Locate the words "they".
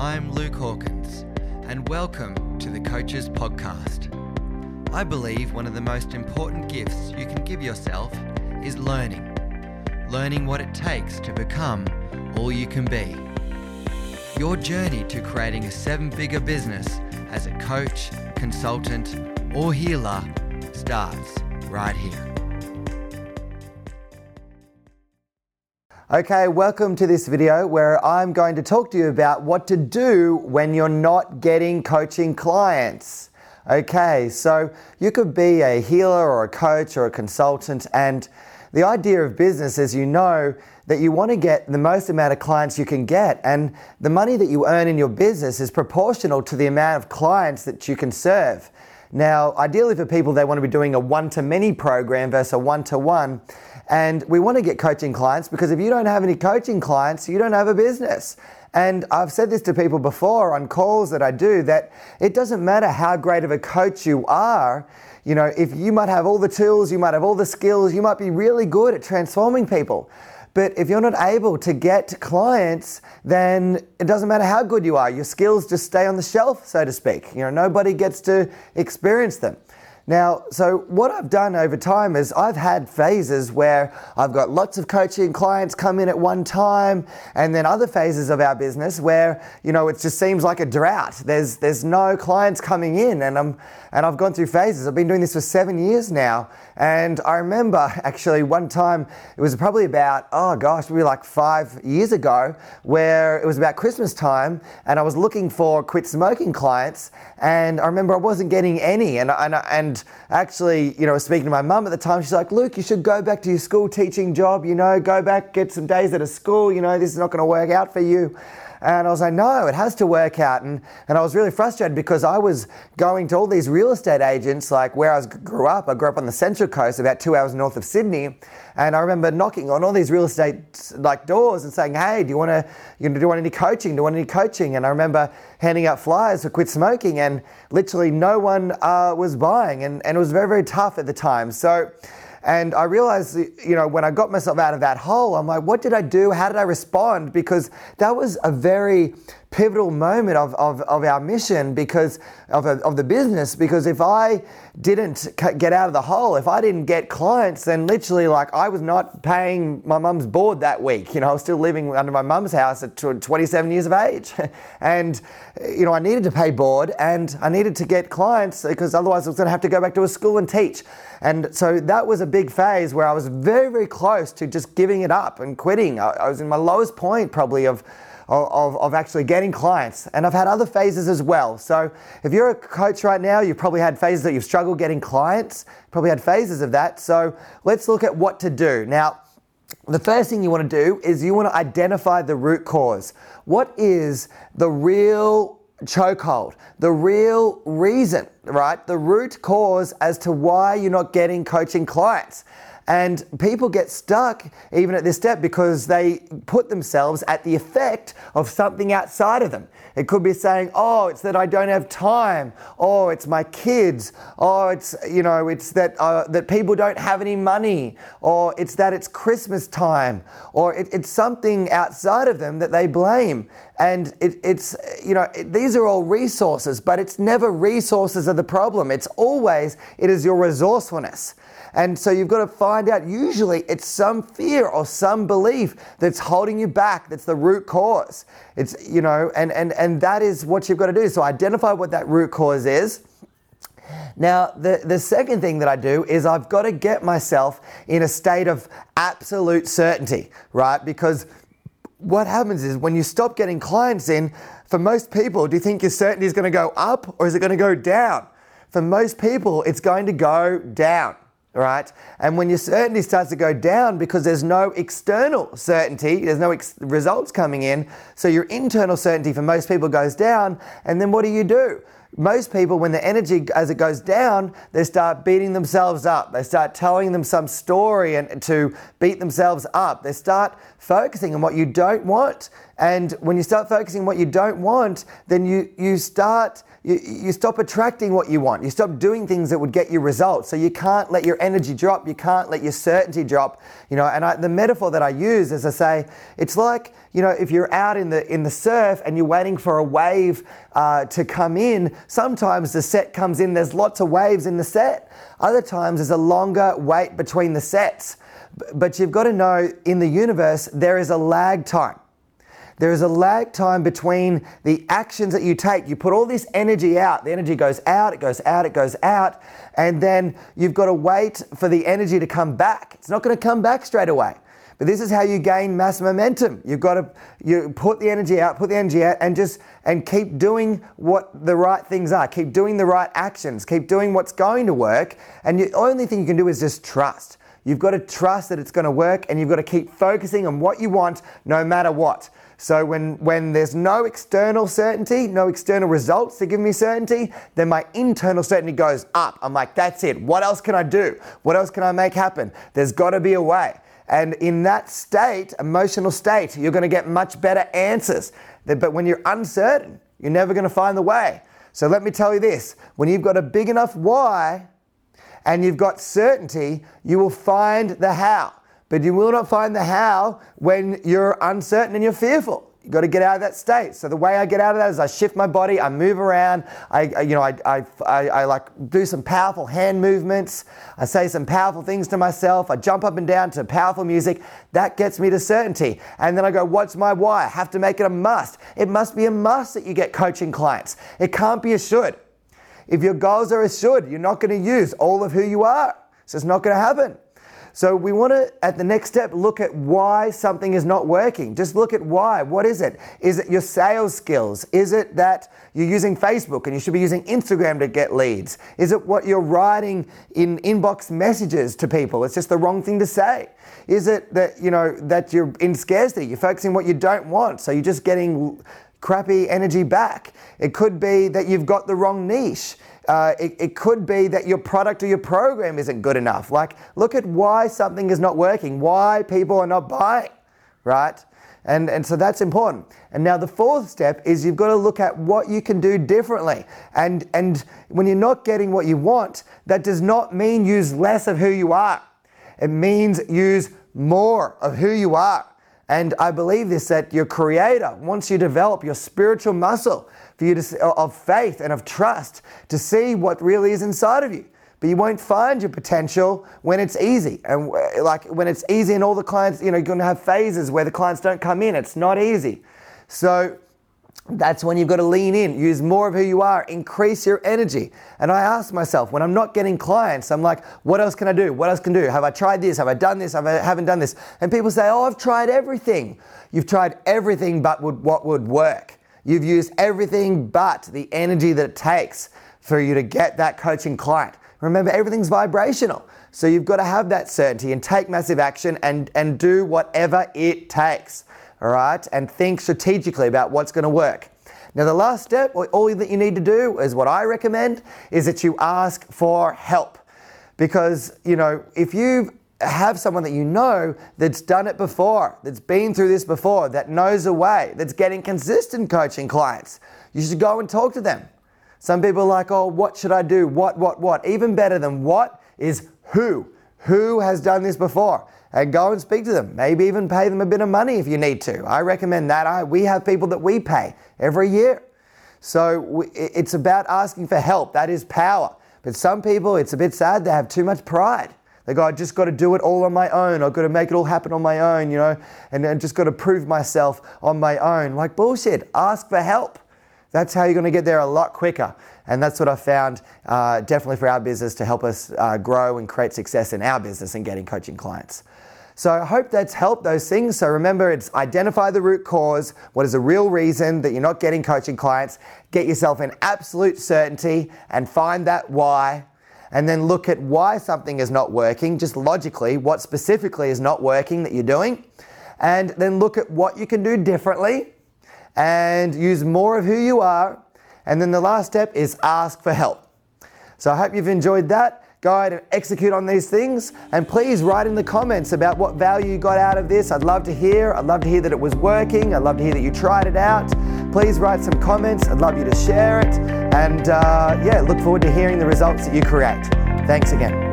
50.32-50.44, 205.86-206.26, 222.72-222.88, 274.72-274.82, 276.32-276.42, 280.02-280.12, 530.24-530.30, 531.66-531.74